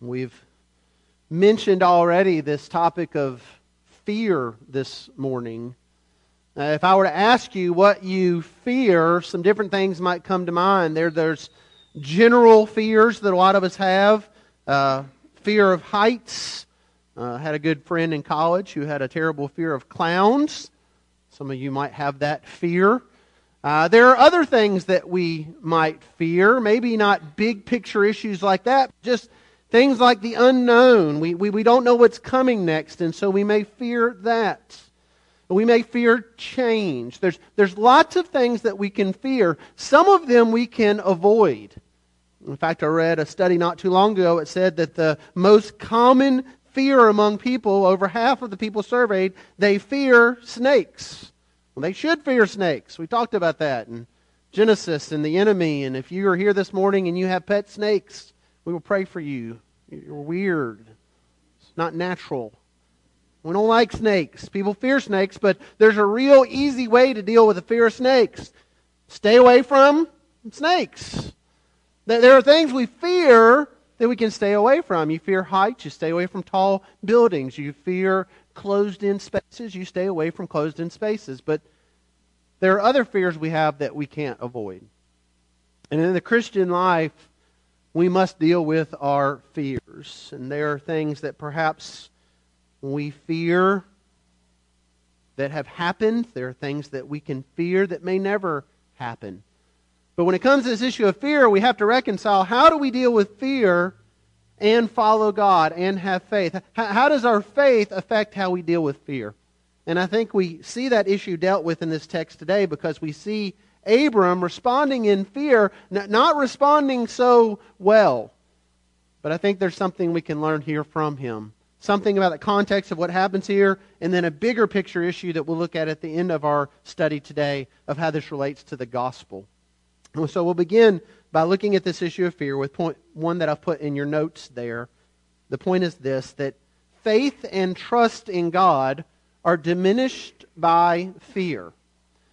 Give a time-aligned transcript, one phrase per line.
[0.00, 0.34] We've
[1.30, 3.42] mentioned already this topic of
[4.04, 5.76] fear this morning.
[6.56, 10.46] Uh, if I were to ask you what you fear, some different things might come
[10.46, 10.96] to mind.
[10.96, 11.48] There, there's
[12.00, 14.28] general fears that a lot of us have.
[14.66, 15.04] Uh,
[15.36, 16.66] fear of heights.
[17.16, 20.70] Uh, I had a good friend in college who had a terrible fear of clowns.
[21.30, 23.00] Some of you might have that fear.
[23.62, 28.64] Uh, there are other things that we might fear, maybe not big picture issues like
[28.64, 29.30] that, just
[29.74, 31.18] Things like the unknown.
[31.18, 34.80] We, we, we don't know what's coming next, and so we may fear that.
[35.48, 37.18] We may fear change.
[37.18, 39.58] There's, there's lots of things that we can fear.
[39.74, 41.74] Some of them we can avoid.
[42.46, 44.38] In fact, I read a study not too long ago.
[44.38, 49.32] It said that the most common fear among people, over half of the people surveyed,
[49.58, 51.32] they fear snakes.
[51.74, 52.96] Well, they should fear snakes.
[52.96, 54.06] We talked about that in
[54.52, 55.82] Genesis and the enemy.
[55.82, 58.33] And if you are here this morning and you have pet snakes,
[58.64, 59.60] we will pray for you.
[59.90, 60.86] You're weird.
[61.60, 62.52] It's not natural.
[63.42, 64.48] We don't like snakes.
[64.48, 67.92] People fear snakes, but there's a real easy way to deal with the fear of
[67.92, 68.52] snakes.
[69.08, 70.08] Stay away from
[70.50, 71.32] snakes.
[72.06, 75.10] There are things we fear that we can stay away from.
[75.10, 77.56] You fear heights, you stay away from tall buildings.
[77.58, 81.40] You fear closed in spaces, you stay away from closed in spaces.
[81.40, 81.60] But
[82.60, 84.86] there are other fears we have that we can't avoid.
[85.90, 87.12] And in the Christian life,
[87.94, 90.30] we must deal with our fears.
[90.32, 92.10] And there are things that perhaps
[92.82, 93.84] we fear
[95.36, 96.26] that have happened.
[96.34, 98.64] There are things that we can fear that may never
[98.94, 99.44] happen.
[100.16, 102.76] But when it comes to this issue of fear, we have to reconcile how do
[102.78, 103.94] we deal with fear
[104.58, 106.60] and follow God and have faith?
[106.74, 109.34] How does our faith affect how we deal with fear?
[109.86, 113.12] And I think we see that issue dealt with in this text today because we
[113.12, 113.54] see
[113.86, 118.32] Abram responding in fear, not responding so well.
[119.22, 121.52] But I think there's something we can learn here from him.
[121.80, 125.46] Something about the context of what happens here, and then a bigger picture issue that
[125.46, 128.76] we'll look at at the end of our study today of how this relates to
[128.76, 129.46] the gospel.
[130.28, 131.00] So we'll begin
[131.32, 134.06] by looking at this issue of fear with point one that I've put in your
[134.06, 134.88] notes there.
[135.50, 136.54] The point is this that
[137.02, 139.04] faith and trust in God
[139.44, 141.72] are diminished by fear.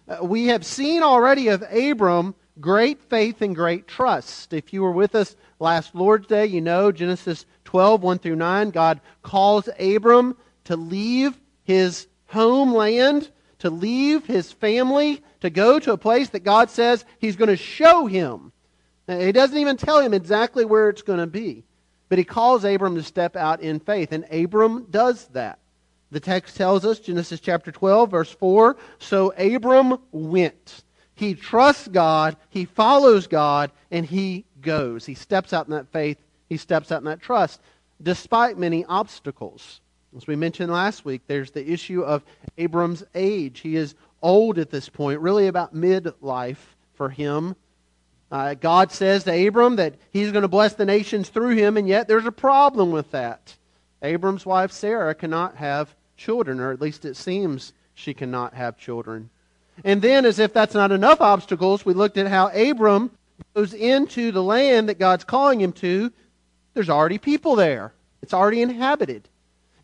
[0.08, 4.52] Uh, we have seen already of Abram great faith and great trust.
[4.52, 8.70] If you were with us last Lord's Day, you know Genesis 12, 1 through 9,
[8.70, 13.30] God calls Abram to leave his homeland,
[13.60, 17.56] to leave his family, to go to a place that God says he's going to
[17.56, 18.52] show him.
[19.06, 21.64] He doesn't even tell him exactly where it's going to be.
[22.08, 25.58] But he calls Abram to step out in faith, and Abram does that.
[26.12, 30.84] The text tells us, Genesis chapter 12, verse 4 So Abram went.
[31.14, 35.06] He trusts God, he follows God, and he goes.
[35.06, 36.18] He steps out in that faith,
[36.50, 37.60] he steps out in that trust,
[38.02, 39.80] despite many obstacles.
[40.14, 42.22] As we mentioned last week, there's the issue of
[42.58, 43.60] Abram's age.
[43.60, 47.56] He is old at this point, really about midlife for him.
[48.30, 51.88] Uh, God says to Abram that he's going to bless the nations through him, and
[51.88, 53.56] yet there's a problem with that.
[54.02, 59.30] Abram's wife Sarah cannot have children, or at least it seems she cannot have children.
[59.84, 63.10] And then, as if that's not enough obstacles, we looked at how Abram
[63.54, 66.12] goes into the land that God's calling him to.
[66.74, 67.92] There's already people there,
[68.22, 69.28] it's already inhabited.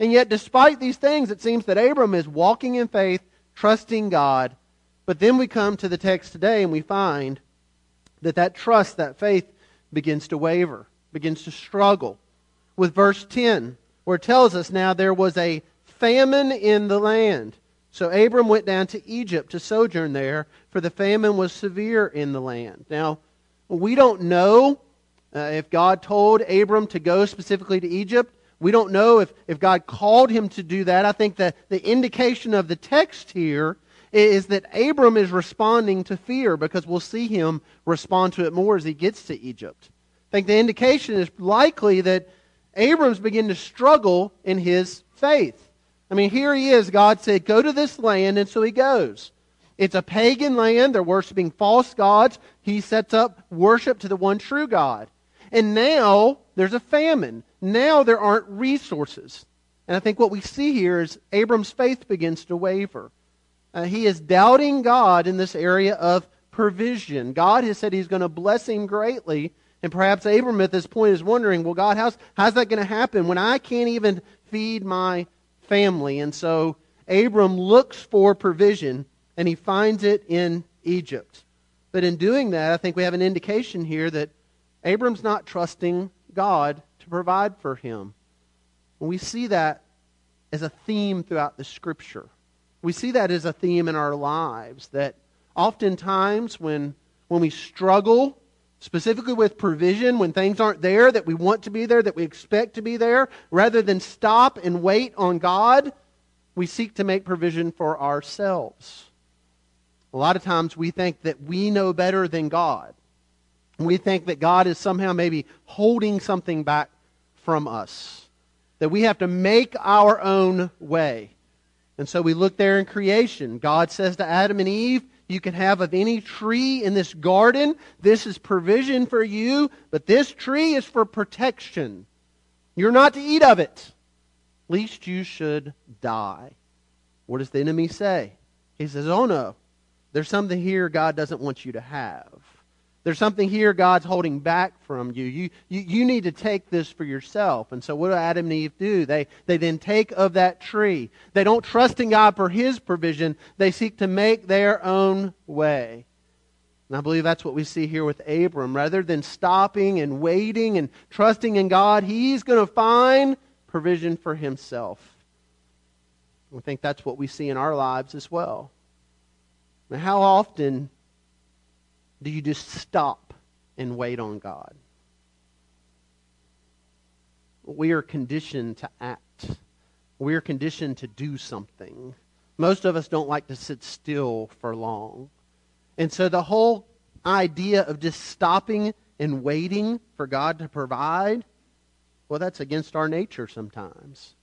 [0.00, 3.22] And yet, despite these things, it seems that Abram is walking in faith,
[3.56, 4.54] trusting God.
[5.06, 7.40] But then we come to the text today and we find
[8.22, 9.46] that that trust, that faith,
[9.92, 12.18] begins to waver, begins to struggle.
[12.76, 15.62] With verse 10, where it tells us now there was a
[15.98, 17.56] famine in the land.
[17.90, 22.32] So Abram went down to Egypt to sojourn there, for the famine was severe in
[22.32, 22.86] the land.
[22.90, 23.18] Now,
[23.68, 24.80] we don't know
[25.34, 28.34] uh, if God told Abram to go specifically to Egypt.
[28.60, 31.04] We don't know if, if God called him to do that.
[31.04, 33.76] I think that the indication of the text here
[34.10, 38.76] is that Abram is responding to fear because we'll see him respond to it more
[38.76, 39.90] as he gets to Egypt.
[40.30, 42.28] I think the indication is likely that
[42.74, 45.67] Abram's beginning to struggle in his faith.
[46.10, 46.90] I mean, here he is.
[46.90, 49.32] God said, Go to this land, and so he goes.
[49.76, 50.94] It's a pagan land.
[50.94, 52.38] They're worshiping false gods.
[52.62, 55.08] He sets up worship to the one true God.
[55.52, 57.44] And now there's a famine.
[57.60, 59.46] Now there aren't resources.
[59.86, 63.10] And I think what we see here is Abram's faith begins to waver.
[63.72, 67.32] Uh, he is doubting God in this area of provision.
[67.32, 69.52] God has said he's going to bless him greatly.
[69.82, 72.84] And perhaps Abram at this point is wondering, well, God, how's, how's that going to
[72.84, 75.26] happen when I can't even feed my
[75.68, 76.18] family.
[76.18, 76.76] And so
[77.06, 79.06] Abram looks for provision
[79.36, 81.44] and he finds it in Egypt.
[81.92, 84.30] But in doing that, I think we have an indication here that
[84.84, 88.14] Abram's not trusting God to provide for him.
[89.00, 89.82] And we see that
[90.52, 92.28] as a theme throughout the scripture.
[92.82, 95.16] We see that as a theme in our lives that
[95.56, 96.94] oftentimes when,
[97.28, 98.38] when we struggle,
[98.80, 102.22] specifically with provision, when things aren't there that we want to be there, that we
[102.22, 105.92] expect to be there, rather than stop and wait on God,
[106.54, 109.04] we seek to make provision for ourselves.
[110.12, 112.94] A lot of times we think that we know better than God.
[113.78, 116.90] We think that God is somehow maybe holding something back
[117.44, 118.26] from us,
[118.78, 121.30] that we have to make our own way.
[121.96, 123.58] And so we look there in creation.
[123.58, 127.76] God says to Adam and Eve, You can have of any tree in this garden.
[128.00, 132.06] This is provision for you, but this tree is for protection.
[132.74, 133.92] You're not to eat of it,
[134.68, 136.52] lest you should die.
[137.26, 138.32] What does the enemy say?
[138.78, 139.54] He says, Oh no,
[140.12, 142.32] there's something here God doesn't want you to have.
[143.04, 145.24] There's something here God's holding back from you.
[145.24, 145.80] You, you.
[145.80, 147.72] you need to take this for yourself.
[147.72, 149.06] And so what do Adam and Eve do?
[149.06, 151.10] They, they then take of that tree.
[151.32, 153.36] They don't trust in God for his provision.
[153.56, 156.04] They seek to make their own way.
[156.88, 158.74] And I believe that's what we see here with Abram.
[158.74, 163.36] Rather than stopping and waiting and trusting in God, he's going to find
[163.68, 164.98] provision for himself.
[166.50, 168.70] We think that's what we see in our lives as well.
[169.90, 170.88] Now, how often
[172.22, 173.34] do you just stop
[173.76, 174.74] and wait on God?
[177.64, 179.50] We are conditioned to act.
[180.18, 182.14] We are conditioned to do something.
[182.56, 185.30] Most of us don't like to sit still for long.
[185.96, 186.86] And so the whole
[187.24, 191.44] idea of just stopping and waiting for God to provide,
[192.28, 194.34] well, that's against our nature sometimes.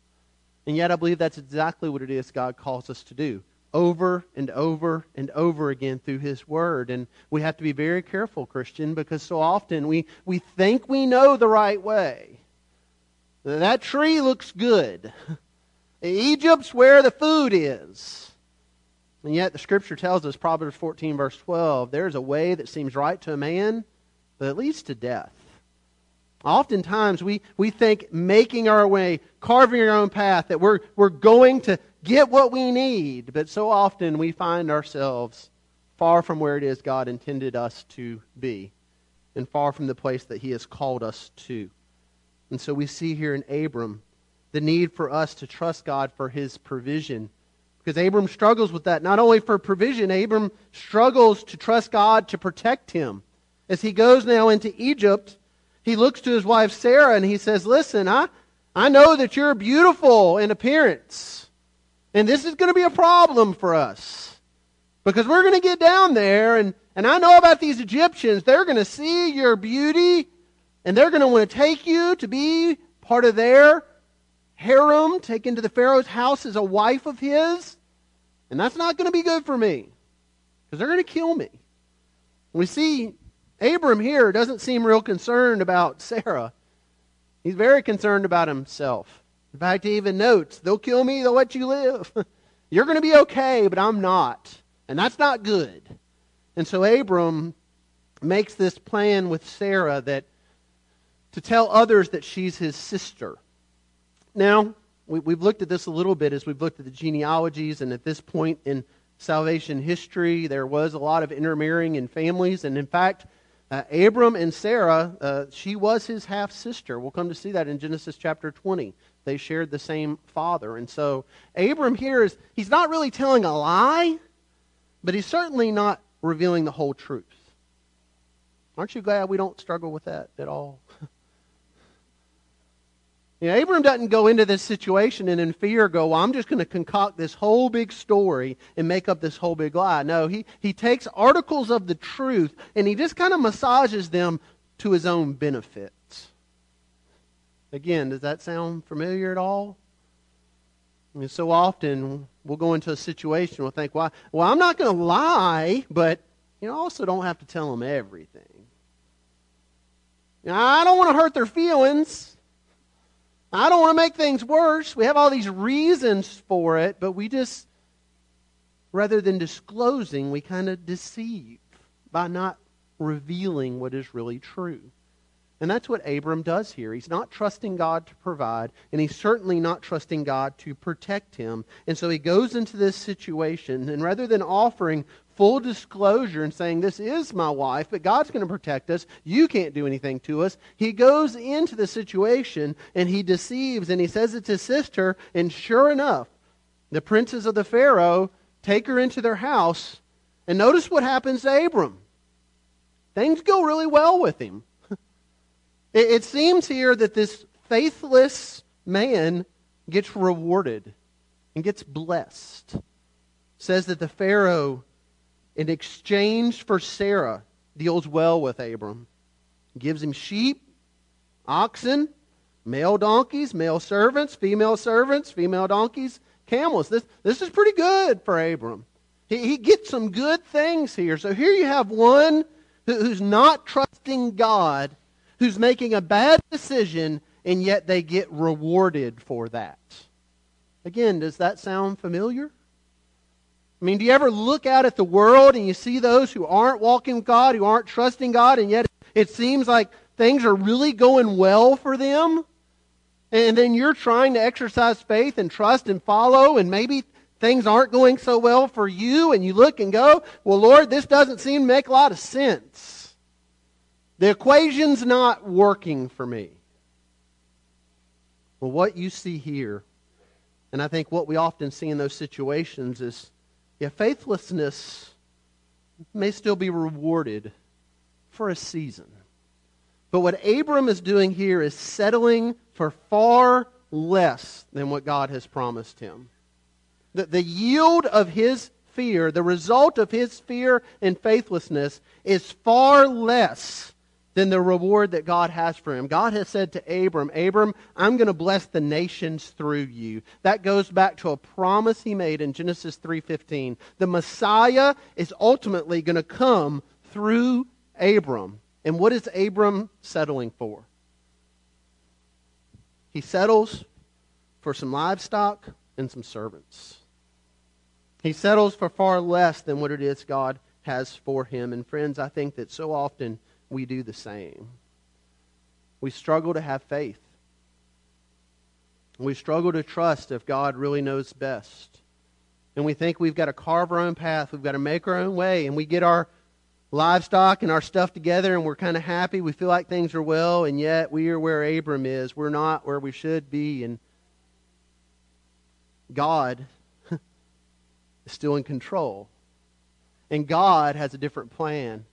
[0.67, 3.43] And yet I believe that's exactly what it is God calls us to do
[3.75, 6.89] over and over and over again through His Word.
[6.89, 11.05] And we have to be very careful, Christian, because so often we, we think we
[11.05, 12.39] know the right way.
[13.43, 15.11] That tree looks good.
[16.01, 18.31] Egypt's where the food is.
[19.23, 22.95] And yet the Scripture tells us, Proverbs 14, verse 12, there's a way that seems
[22.95, 23.83] right to a man,
[24.39, 25.33] but it leads to death.
[26.45, 31.59] Oftentimes we, we think making our way, carving our own path, that we're, we're going
[31.61, 35.49] to get what we need, but so often we find ourselves
[35.97, 38.71] far from where it is God intended us to be,
[39.35, 41.69] and far from the place that He has called us to.
[42.49, 44.01] And so we see here in Abram
[44.51, 47.29] the need for us to trust God for His provision.
[47.83, 49.03] Because Abram struggles with that.
[49.03, 53.21] Not only for provision, Abram struggles to trust God to protect him.
[53.69, 55.37] As he goes now into Egypt,
[55.83, 58.27] he looks to his wife Sarah and he says, Listen, I,
[58.75, 61.44] I know that you're beautiful in appearance.
[62.15, 64.39] And this is going to be a problem for us.
[65.03, 68.43] Because we're going to get down there, and, and I know about these Egyptians.
[68.43, 70.29] They're going to see your beauty,
[70.85, 73.83] and they're going to want to take you to be part of their
[74.55, 77.75] harem, take into the Pharaoh's house as a wife of his.
[78.49, 79.89] And that's not going to be good for me.
[80.65, 81.49] Because they're going to kill me.
[82.53, 83.13] We see
[83.59, 86.53] Abram here doesn't seem real concerned about Sarah.
[87.43, 89.21] He's very concerned about himself.
[89.55, 92.11] In fact, he even notes, they'll kill me, they'll let you live.
[92.69, 94.53] You're going to be okay, but I'm not.
[94.89, 95.81] And that's not good.
[96.57, 97.53] And so Abram
[98.21, 100.25] makes this plan with Sarah that
[101.31, 103.37] to tell others that she's his sister.
[104.33, 104.75] Now,
[105.07, 107.93] we, have looked at this a little bit as we've looked at the genealogies, and
[107.93, 108.83] at this point in
[109.19, 112.65] salvation history, there was a lot of intermarrying in families.
[112.65, 113.25] And in fact,
[113.71, 116.99] uh, Abram and Sarah, uh, she was his half sister.
[116.99, 118.93] We'll come to see that in Genesis chapter 20.
[119.25, 120.77] They shared the same father.
[120.77, 124.17] And so Abram here is, he's not really telling a lie,
[125.03, 127.25] but he's certainly not revealing the whole truth.
[128.77, 130.79] Aren't you glad we don't struggle with that at all?
[133.41, 136.47] You know, Abram doesn't go into this situation and in fear go, well, I'm just
[136.47, 140.03] going to concoct this whole big story and make up this whole big lie.
[140.03, 144.39] No, he, he takes articles of the truth and he just kind of massages them
[144.77, 145.91] to his own benefits.
[147.71, 149.77] Again, does that sound familiar at all?
[151.13, 154.77] I mean, so often we'll go into a situation, we'll think, well, well I'm not
[154.77, 156.19] going to lie, but
[156.61, 158.43] you know, also don't have to tell them everything.
[160.47, 162.37] I don't want to hurt their feelings.
[163.51, 164.95] I don't want to make things worse.
[164.95, 167.67] We have all these reasons for it, but we just,
[168.91, 171.59] rather than disclosing, we kind of deceive
[172.11, 172.57] by not
[172.99, 174.81] revealing what is really true.
[175.65, 176.93] And that's what Abram does here.
[176.93, 181.65] He's not trusting God to provide, and he's certainly not trusting God to protect him.
[181.87, 185.05] And so he goes into this situation, and rather than offering
[185.35, 189.07] full disclosure and saying, This is my wife, but God's going to protect us.
[189.23, 190.55] You can't do anything to us.
[190.77, 195.17] He goes into the situation and he deceives and he says it's his sister.
[195.33, 196.27] And sure enough,
[196.91, 198.29] the princes of the Pharaoh
[198.61, 199.99] take her into their house.
[200.45, 201.97] And notice what happens to Abram.
[203.15, 204.61] Things go really well with him.
[205.95, 209.45] It, it seems here that this faithless man
[209.89, 210.93] gets rewarded
[211.55, 212.75] and gets blessed.
[212.75, 212.83] It
[213.57, 214.83] says that the Pharaoh,
[215.55, 217.41] in exchange for Sarah,
[217.75, 219.07] deals well with Abram.
[219.77, 220.61] Gives him sheep,
[221.47, 222.09] oxen,
[222.65, 226.89] male donkeys, male servants, female servants, female donkeys, camels.
[226.89, 228.85] This, this is pretty good for Abram.
[229.27, 231.17] He, he gets some good things here.
[231.17, 232.45] So here you have one
[232.85, 234.95] who, who's not trusting God
[235.39, 239.79] who's making a bad decision, and yet they get rewarded for that.
[240.83, 242.51] Again, does that sound familiar?
[243.81, 246.45] I mean, do you ever look out at the world and you see those who
[246.45, 250.55] aren't walking with God, who aren't trusting God, and yet it seems like things are
[250.55, 252.45] really going well for them?
[253.31, 257.03] And then you're trying to exercise faith and trust and follow, and maybe
[257.39, 261.05] things aren't going so well for you, and you look and go, Well, Lord, this
[261.05, 262.94] doesn't seem to make a lot of sense.
[264.17, 266.49] The equation's not working for me.
[268.59, 269.83] Well, what you see here,
[270.71, 273.29] and I think what we often see in those situations is
[273.79, 275.11] yeah, faithlessness
[276.13, 277.51] may still be rewarded
[278.29, 279.11] for a season.
[280.11, 285.45] But what Abram is doing here is settling for far less than what God has
[285.45, 286.29] promised him.
[287.13, 293.07] The, the yield of his fear, the result of his fear and faithlessness, is far
[293.07, 293.93] less
[294.35, 296.07] than the reward that God has for him.
[296.07, 300.21] God has said to Abram, Abram, I'm going to bless the nations through you.
[300.43, 303.77] That goes back to a promise he made in Genesis 3:15.
[303.97, 307.65] The Messiah is ultimately going to come through
[307.97, 308.59] Abram.
[308.83, 310.83] And what is Abram settling for?
[313.13, 313.85] He settles
[314.59, 316.97] for some livestock and some servants.
[318.21, 321.71] He settles for far less than what it is God has for him.
[321.71, 323.39] And friends, I think that so often
[323.69, 324.69] we do the same.
[326.01, 327.19] We struggle to have faith.
[329.17, 332.01] We struggle to trust if God really knows best.
[332.75, 335.17] And we think we've got to carve our own path, we've got to make our
[335.17, 336.27] own way, and we get our
[336.91, 339.41] livestock and our stuff together and we're kind of happy.
[339.41, 342.35] We feel like things are well, and yet we are where Abram is.
[342.35, 343.83] We're not where we should be.
[343.83, 343.99] And
[346.13, 346.65] God
[347.11, 347.19] is
[348.27, 349.27] still in control.
[350.29, 352.05] And God has a different plan.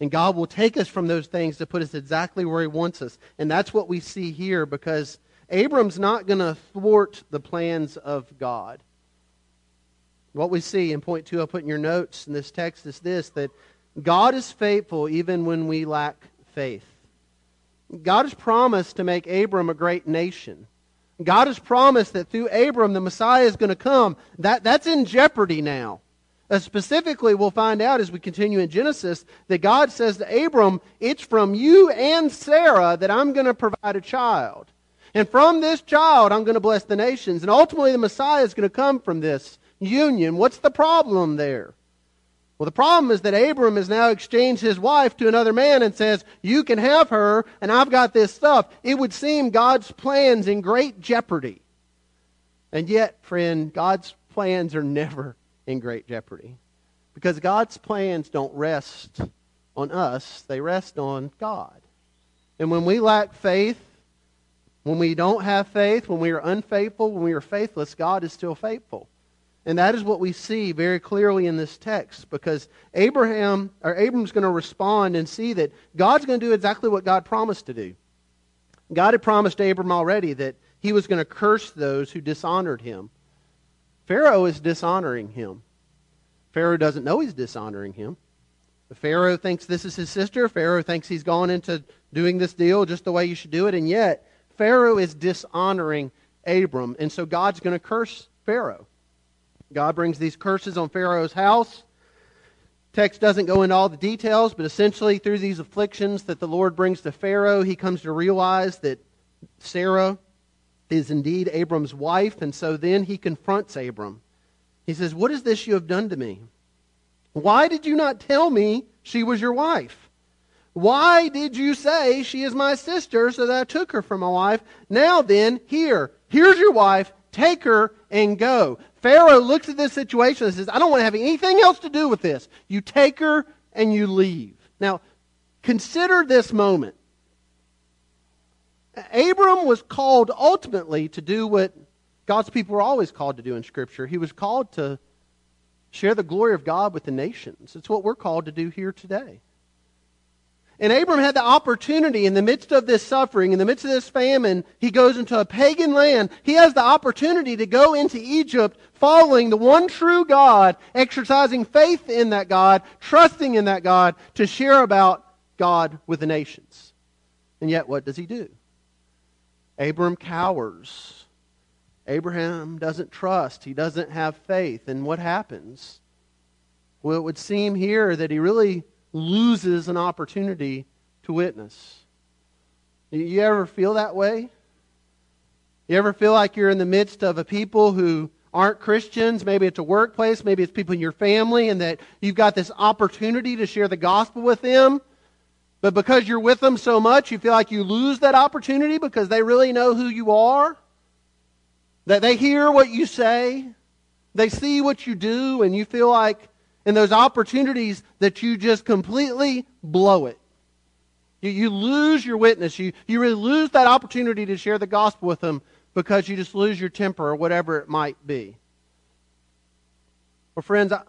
[0.00, 3.00] And God will take us from those things to put us exactly where He wants
[3.00, 3.18] us.
[3.38, 8.38] And that's what we see here because Abram's not going to thwart the plans of
[8.38, 8.82] God.
[10.32, 13.00] What we see in point two, I'll put in your notes in this text is
[13.00, 13.50] this that
[14.02, 16.16] God is faithful even when we lack
[16.54, 16.84] faith.
[18.02, 20.66] God has promised to make Abram a great nation.
[21.22, 24.16] God has promised that through Abram the Messiah is going to come.
[24.38, 26.00] That, that's in jeopardy now.
[26.48, 30.80] Uh, specifically, we'll find out as we continue in Genesis that God says to Abram,
[31.00, 34.66] It's from you and Sarah that I'm going to provide a child.
[35.12, 37.42] And from this child, I'm going to bless the nations.
[37.42, 40.36] And ultimately, the Messiah is going to come from this union.
[40.36, 41.74] What's the problem there?
[42.58, 45.94] Well, the problem is that Abram has now exchanged his wife to another man and
[45.94, 48.66] says, You can have her, and I've got this stuff.
[48.82, 51.60] It would seem God's plans in great jeopardy.
[52.72, 55.34] And yet, friend, God's plans are never
[55.66, 56.56] in great jeopardy.
[57.14, 59.20] Because God's plans don't rest
[59.76, 61.80] on us, they rest on God.
[62.58, 63.80] And when we lack faith,
[64.82, 68.32] when we don't have faith, when we are unfaithful, when we are faithless, God is
[68.32, 69.08] still faithful.
[69.66, 74.30] And that is what we see very clearly in this text because Abraham or Abram's
[74.30, 77.74] going to respond and see that God's going to do exactly what God promised to
[77.74, 77.96] do.
[78.92, 83.10] God had promised Abram already that he was going to curse those who dishonored him.
[84.06, 85.62] Pharaoh is dishonoring him.
[86.52, 88.16] Pharaoh doesn't know he's dishonoring him.
[88.94, 90.48] Pharaoh thinks this is his sister.
[90.48, 91.82] Pharaoh thinks he's gone into
[92.12, 93.74] doing this deal just the way you should do it.
[93.74, 96.12] And yet, Pharaoh is dishonoring
[96.46, 96.96] Abram.
[96.98, 98.86] And so God's going to curse Pharaoh.
[99.72, 101.82] God brings these curses on Pharaoh's house.
[102.92, 106.76] Text doesn't go into all the details, but essentially through these afflictions that the Lord
[106.76, 109.04] brings to Pharaoh, he comes to realize that
[109.58, 110.16] Sarah
[110.90, 114.20] is indeed Abram's wife, and so then he confronts Abram.
[114.86, 116.40] He says, What is this you have done to me?
[117.32, 120.08] Why did you not tell me she was your wife?
[120.72, 124.28] Why did you say she is my sister so that I took her for my
[124.28, 124.62] wife?
[124.88, 127.12] Now then, here, here's your wife.
[127.32, 128.78] Take her and go.
[128.96, 131.88] Pharaoh looks at this situation and says, I don't want to have anything else to
[131.88, 132.48] do with this.
[132.68, 134.54] You take her and you leave.
[134.80, 135.00] Now,
[135.62, 136.94] consider this moment.
[139.12, 141.72] Abram was called ultimately to do what
[142.26, 144.06] God's people were always called to do in Scripture.
[144.06, 144.98] He was called to
[145.90, 147.76] share the glory of God with the nations.
[147.76, 149.40] It's what we're called to do here today.
[150.78, 153.90] And Abram had the opportunity in the midst of this suffering, in the midst of
[153.90, 156.28] this famine, he goes into a pagan land.
[156.42, 162.10] He has the opportunity to go into Egypt following the one true God, exercising faith
[162.10, 165.24] in that God, trusting in that God, to share about
[165.56, 166.92] God with the nations.
[167.62, 168.50] And yet, what does he do?
[169.78, 171.24] Abram cowers.
[172.06, 173.64] Abraham doesn't trust.
[173.64, 174.88] He doesn't have faith.
[174.88, 176.00] And what happens?
[177.02, 180.86] Well, it would seem here that he really loses an opportunity
[181.24, 182.00] to witness.
[183.10, 184.50] You ever feel that way?
[185.88, 189.44] You ever feel like you're in the midst of a people who aren't Christians?
[189.44, 192.72] Maybe it's a workplace, maybe it's people in your family, and that you've got this
[192.76, 195.00] opportunity to share the gospel with them.
[195.86, 199.28] But because you're with them so much, you feel like you lose that opportunity because
[199.28, 200.76] they really know who you are.
[202.06, 203.68] That they hear what you say,
[204.34, 206.48] they see what you do, and you feel like
[206.86, 210.40] in those opportunities that you just completely blow it.
[211.40, 212.80] You, you lose your witness.
[212.80, 215.62] You, you really lose that opportunity to share the gospel with them
[215.94, 218.56] because you just lose your temper or whatever it might be.
[220.56, 221.02] Well, friends, I,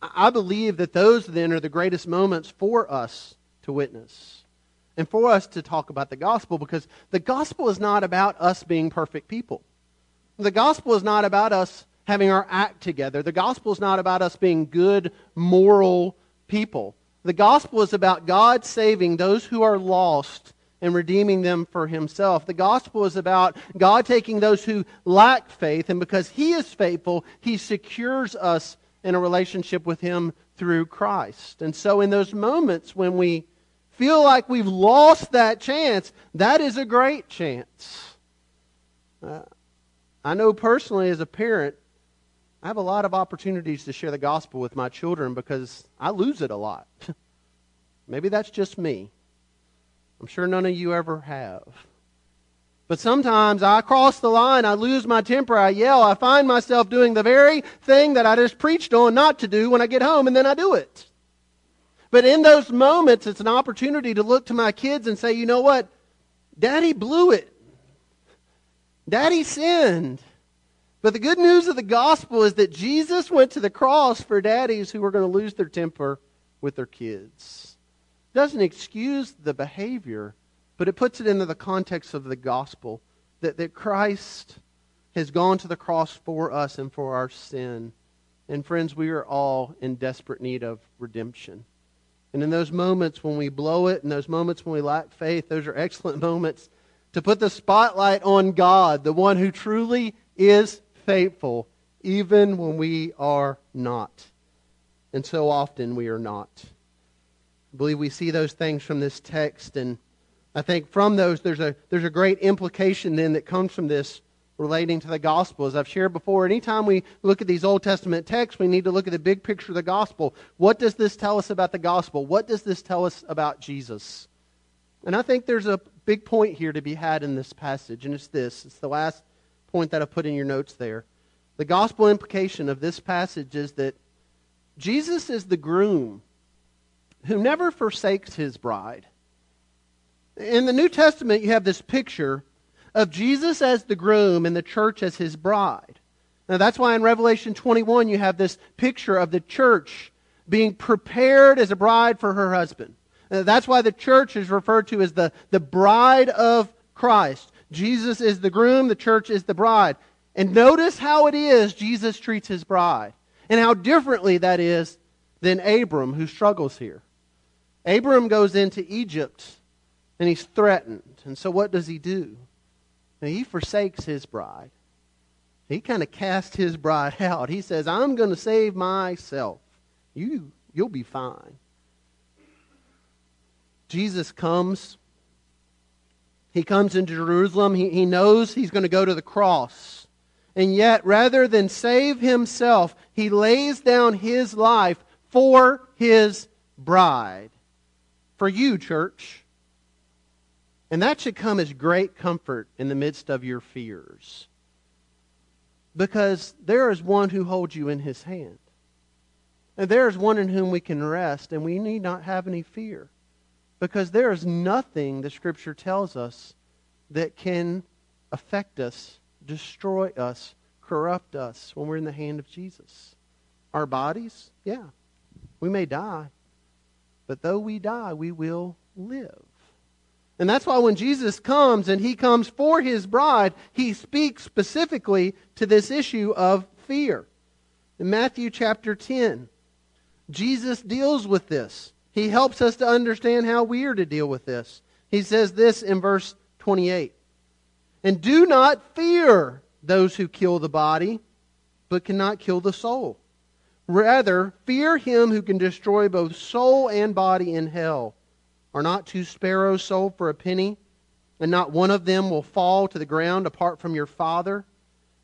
[0.00, 3.34] I believe that those then are the greatest moments for us
[3.70, 4.42] to witness
[4.96, 8.64] and for us to talk about the gospel because the gospel is not about us
[8.64, 9.62] being perfect people.
[10.38, 13.22] The gospel is not about us having our act together.
[13.22, 16.16] The gospel is not about us being good, moral
[16.48, 16.96] people.
[17.22, 22.46] The gospel is about God saving those who are lost and redeeming them for himself.
[22.46, 27.24] The gospel is about God taking those who lack faith, and because he is faithful,
[27.40, 31.62] he secures us in a relationship with him through Christ.
[31.62, 33.44] And so, in those moments when we
[34.00, 38.16] feel like we've lost that chance, that is a great chance.
[39.22, 39.42] Uh,
[40.24, 41.74] I know personally as a parent,
[42.62, 46.10] I have a lot of opportunities to share the gospel with my children because I
[46.10, 46.86] lose it a lot.
[48.08, 49.10] Maybe that's just me.
[50.18, 51.64] I'm sure none of you ever have.
[52.88, 56.88] But sometimes I cross the line, I lose my temper, I yell, I find myself
[56.88, 60.00] doing the very thing that I just preached on not to do when I get
[60.00, 61.04] home, and then I do it.
[62.10, 65.46] But in those moments, it's an opportunity to look to my kids and say, you
[65.46, 65.88] know what?
[66.58, 67.52] Daddy blew it.
[69.08, 70.20] Daddy sinned.
[71.02, 74.40] But the good news of the gospel is that Jesus went to the cross for
[74.40, 76.20] daddies who were going to lose their temper
[76.60, 77.76] with their kids.
[78.34, 80.34] It doesn't excuse the behavior,
[80.76, 83.00] but it puts it into the context of the gospel
[83.40, 84.58] that, that Christ
[85.14, 87.92] has gone to the cross for us and for our sin.
[88.48, 91.64] And friends, we are all in desperate need of redemption.
[92.32, 95.48] And in those moments when we blow it, in those moments when we lack faith,
[95.48, 96.68] those are excellent moments
[97.12, 101.68] to put the spotlight on God, the one who truly is faithful
[102.02, 104.26] even when we are not.
[105.12, 106.48] And so often we are not.
[107.72, 109.98] I believe we see those things from this text, and
[110.54, 114.22] I think from those there's a, there's a great implication then that comes from this
[114.60, 115.64] relating to the gospel.
[115.64, 118.90] As I've shared before, anytime we look at these Old Testament texts, we need to
[118.90, 120.34] look at the big picture of the gospel.
[120.58, 122.26] What does this tell us about the gospel?
[122.26, 124.28] What does this tell us about Jesus?
[125.02, 128.14] And I think there's a big point here to be had in this passage, and
[128.14, 128.66] it's this.
[128.66, 129.22] It's the last
[129.72, 131.06] point that I put in your notes there.
[131.56, 133.94] The gospel implication of this passage is that
[134.76, 136.20] Jesus is the groom
[137.24, 139.06] who never forsakes his bride.
[140.36, 142.44] In the New Testament, you have this picture
[142.94, 146.00] of Jesus as the groom and the church as his bride.
[146.48, 150.12] Now, that's why in Revelation 21, you have this picture of the church
[150.48, 152.96] being prepared as a bride for her husband.
[153.30, 157.52] Now, that's why the church is referred to as the, the bride of Christ.
[157.70, 159.96] Jesus is the groom, the church is the bride.
[160.34, 163.14] And notice how it is Jesus treats his bride,
[163.48, 164.98] and how differently that is
[165.40, 167.02] than Abram, who struggles here.
[167.84, 169.46] Abram goes into Egypt,
[170.18, 171.02] and he's threatened.
[171.24, 172.36] And so what does he do?
[173.20, 174.70] He forsakes his bride.
[175.68, 177.48] He kind of casts his bride out.
[177.48, 179.60] He says, I'm going to save myself.
[180.14, 181.58] You, you'll be fine.
[183.88, 184.98] Jesus comes
[186.52, 187.74] he comes into Jerusalem.
[187.74, 190.06] He, he knows he's going to go to the cross.
[190.56, 197.50] And yet, rather than save himself, he lays down his life for his bride.
[198.36, 199.39] For you, church.
[200.90, 204.48] And that should come as great comfort in the midst of your fears.
[205.96, 208.58] Because there is one who holds you in his hand.
[209.76, 212.62] And there is one in whom we can rest, and we need not have any
[212.62, 213.08] fear.
[213.78, 216.54] Because there is nothing, the Scripture tells us,
[217.10, 217.82] that can
[218.30, 223.14] affect us, destroy us, corrupt us when we're in the hand of Jesus.
[223.72, 224.84] Our bodies, yeah,
[225.60, 226.28] we may die,
[227.26, 229.42] but though we die, we will live.
[230.40, 235.34] And that's why when Jesus comes and he comes for his bride, he speaks specifically
[235.56, 237.26] to this issue of fear.
[237.98, 239.50] In Matthew chapter 10,
[240.30, 241.92] Jesus deals with this.
[242.12, 244.80] He helps us to understand how we are to deal with this.
[245.10, 247.12] He says this in verse 28
[248.02, 251.20] And do not fear those who kill the body,
[251.90, 253.18] but cannot kill the soul.
[253.86, 258.14] Rather, fear him who can destroy both soul and body in hell.
[258.74, 260.78] Are not two sparrows sold for a penny?
[261.38, 264.64] And not one of them will fall to the ground apart from your Father?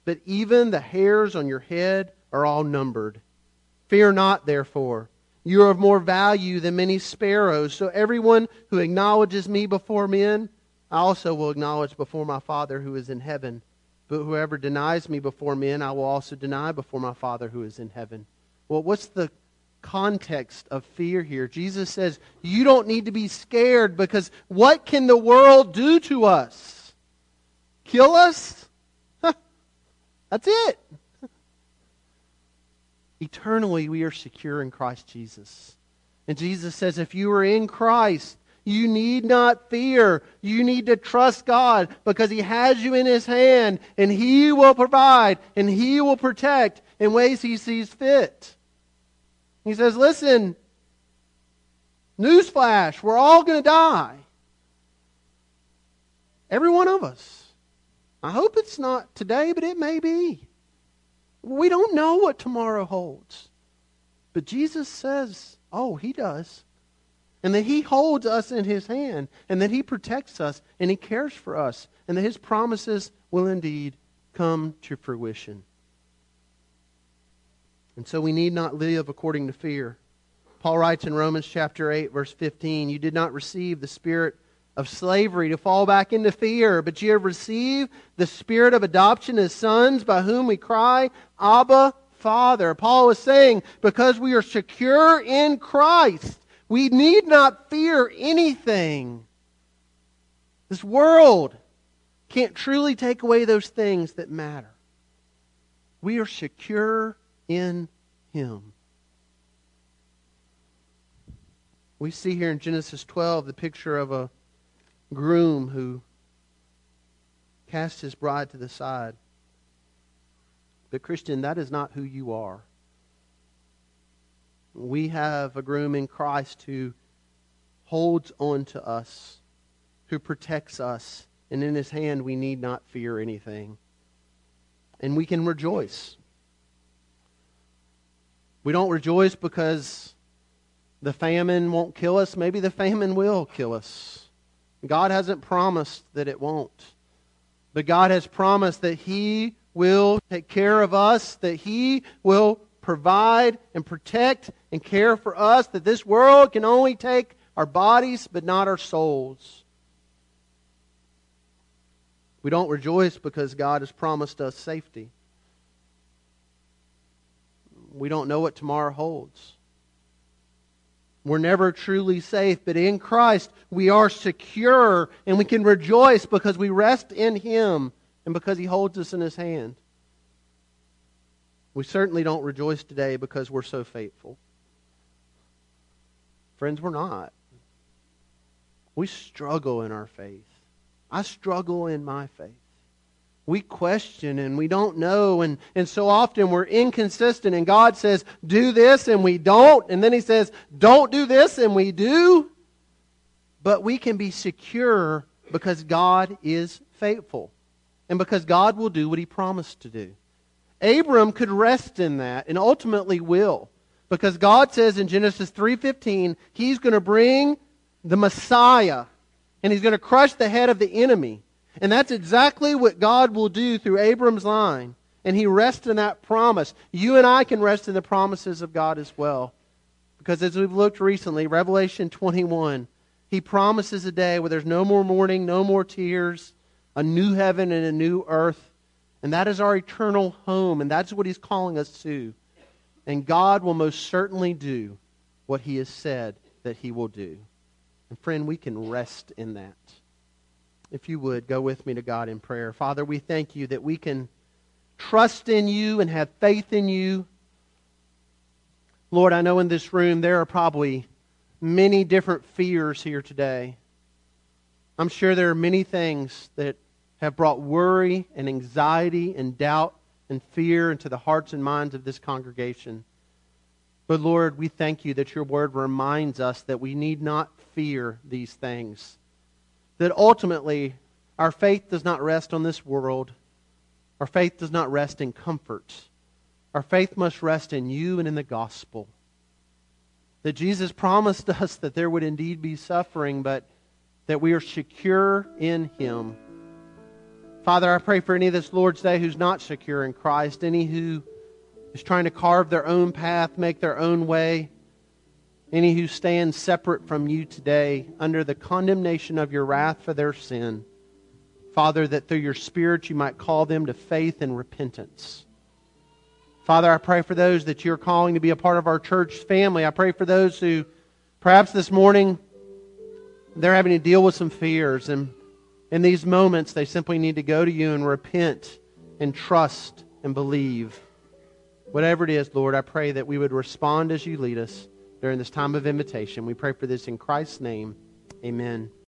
[0.04, 3.20] But even the hairs on your head are all numbered.
[3.88, 5.10] Fear not, therefore.
[5.44, 7.74] You are of more value than many sparrows.
[7.74, 10.48] So everyone who acknowledges me before men,
[10.90, 13.62] I also will acknowledge before my Father who is in heaven.
[14.08, 17.78] But whoever denies me before men, I will also deny before my Father who is
[17.78, 18.26] in heaven.
[18.68, 19.30] Well, what's the
[19.86, 21.46] context of fear here.
[21.46, 26.24] Jesus says, You don't need to be scared because what can the world do to
[26.24, 26.92] us?
[27.84, 28.68] Kill us?
[29.22, 30.78] That's it.
[33.20, 35.76] Eternally, we are secure in Christ Jesus.
[36.26, 40.24] And Jesus says, If you are in Christ, you need not fear.
[40.40, 44.74] You need to trust God because He has you in His hand and He will
[44.74, 48.55] provide and He will protect in ways He sees fit.
[49.66, 50.54] He says, Listen,
[52.18, 54.16] newsflash, we're all going to die.
[56.48, 57.42] Every one of us.
[58.22, 60.46] I hope it's not today, but it may be.
[61.42, 63.48] We don't know what tomorrow holds.
[64.32, 66.62] But Jesus says, oh, he does.
[67.42, 70.96] And that he holds us in his hand, and that he protects us, and he
[70.96, 73.96] cares for us, and that his promises will indeed
[74.32, 75.64] come to fruition.
[77.96, 79.98] And so we need not live according to fear.
[80.60, 84.34] Paul writes in Romans chapter 8, verse 15, You did not receive the spirit
[84.76, 89.38] of slavery to fall back into fear, but you have received the spirit of adoption
[89.38, 92.74] as sons by whom we cry, Abba, Father.
[92.74, 99.24] Paul is saying, because we are secure in Christ, we need not fear anything.
[100.68, 101.56] This world
[102.28, 104.70] can't truly take away those things that matter.
[106.02, 107.16] We are secure
[107.48, 107.88] in
[108.32, 108.72] Him.
[111.98, 114.30] We see here in Genesis 12 the picture of a
[115.14, 116.02] groom who
[117.66, 119.14] cast his bride to the side.
[120.90, 122.62] But, Christian, that is not who you are.
[124.74, 126.92] We have a groom in Christ who
[127.86, 129.40] holds on to us,
[130.06, 133.78] who protects us, and in his hand we need not fear anything.
[135.00, 136.16] And we can rejoice.
[138.66, 140.12] We don't rejoice because
[141.00, 142.36] the famine won't kill us.
[142.36, 144.26] Maybe the famine will kill us.
[144.84, 146.72] God hasn't promised that it won't.
[147.74, 153.58] But God has promised that He will take care of us, that He will provide
[153.72, 158.42] and protect and care for us, that this world can only take our bodies but
[158.42, 159.62] not our souls.
[162.42, 165.12] We don't rejoice because God has promised us safety
[167.98, 169.54] we don't know what tomorrow holds.
[171.24, 176.56] We're never truly safe, but in Christ we are secure and we can rejoice because
[176.56, 177.92] we rest in Him
[178.24, 179.76] and because He holds us in His hand.
[181.74, 184.38] We certainly don't rejoice today because we're so faithful.
[186.56, 187.32] Friends, we're not.
[188.94, 190.46] We struggle in our faith.
[191.10, 192.54] I struggle in my faith
[193.46, 195.42] we question and we don't know.
[195.42, 197.54] And, and so often we're inconsistent.
[197.54, 199.88] And God says, do this and we don't.
[199.88, 202.50] And then He says, don't do this and we do.
[203.62, 207.52] But we can be secure because God is faithful
[208.08, 210.14] and because God will do what He promised to do.
[210.80, 213.70] Abram could rest in that and ultimately will
[214.08, 217.56] because God says in Genesis 3:15 he's going to bring
[218.04, 219.06] the Messiah
[219.62, 221.42] and he's going to crush the head of the enemy.
[221.80, 224.94] And that's exactly what God will do through Abram's line.
[225.24, 226.74] And he rests in that promise.
[226.92, 229.52] You and I can rest in the promises of God as well.
[230.18, 232.88] Because as we've looked recently, Revelation 21,
[233.28, 236.52] he promises a day where there's no more mourning, no more tears,
[236.94, 238.70] a new heaven and a new earth.
[239.22, 242.32] And that is our eternal home, and that's what He's calling us to.
[243.06, 244.98] And God will most certainly do
[245.46, 247.38] what He has said that He will do.
[248.08, 249.74] And friend, we can rest in that.
[250.90, 252.72] If you would, go with me to God in prayer.
[252.72, 254.28] Father, we thank you that we can
[254.98, 257.26] trust in you and have faith in you.
[259.10, 261.06] Lord, I know in this room there are probably
[261.60, 263.76] many different fears here today.
[264.98, 266.76] I'm sure there are many things that
[267.18, 269.94] have brought worry and anxiety and doubt
[270.28, 273.04] and fear into the hearts and minds of this congregation.
[274.06, 278.18] But Lord, we thank you that your word reminds us that we need not fear
[278.24, 279.18] these things.
[279.98, 280.94] That ultimately,
[281.38, 283.32] our faith does not rest on this world.
[284.20, 285.94] Our faith does not rest in comfort.
[286.74, 289.08] Our faith must rest in you and in the gospel.
[290.42, 293.64] That Jesus promised us that there would indeed be suffering, but
[294.26, 296.36] that we are secure in him.
[297.64, 300.84] Father, I pray for any of this Lord's Day who's not secure in Christ, any
[300.84, 301.22] who
[301.94, 304.70] is trying to carve their own path, make their own way,
[305.72, 310.32] any who stand separate from you today under the condemnation of your wrath for their
[310.32, 310.84] sin.
[311.74, 315.44] Father, that through your Spirit you might call them to faith and repentance.
[316.64, 319.34] Father, I pray for those that you're calling to be a part of our church
[319.34, 319.84] family.
[319.84, 320.84] I pray for those who
[321.40, 322.38] perhaps this morning
[323.54, 325.08] they're having to deal with some fears.
[325.08, 325.32] And
[325.90, 328.78] in these moments, they simply need to go to you and repent
[329.20, 330.98] and trust and believe.
[331.92, 334.88] Whatever it is, Lord, I pray that we would respond as you lead us
[335.26, 336.46] during this time of invitation.
[336.46, 337.96] We pray for this in Christ's name.
[338.44, 338.92] Amen.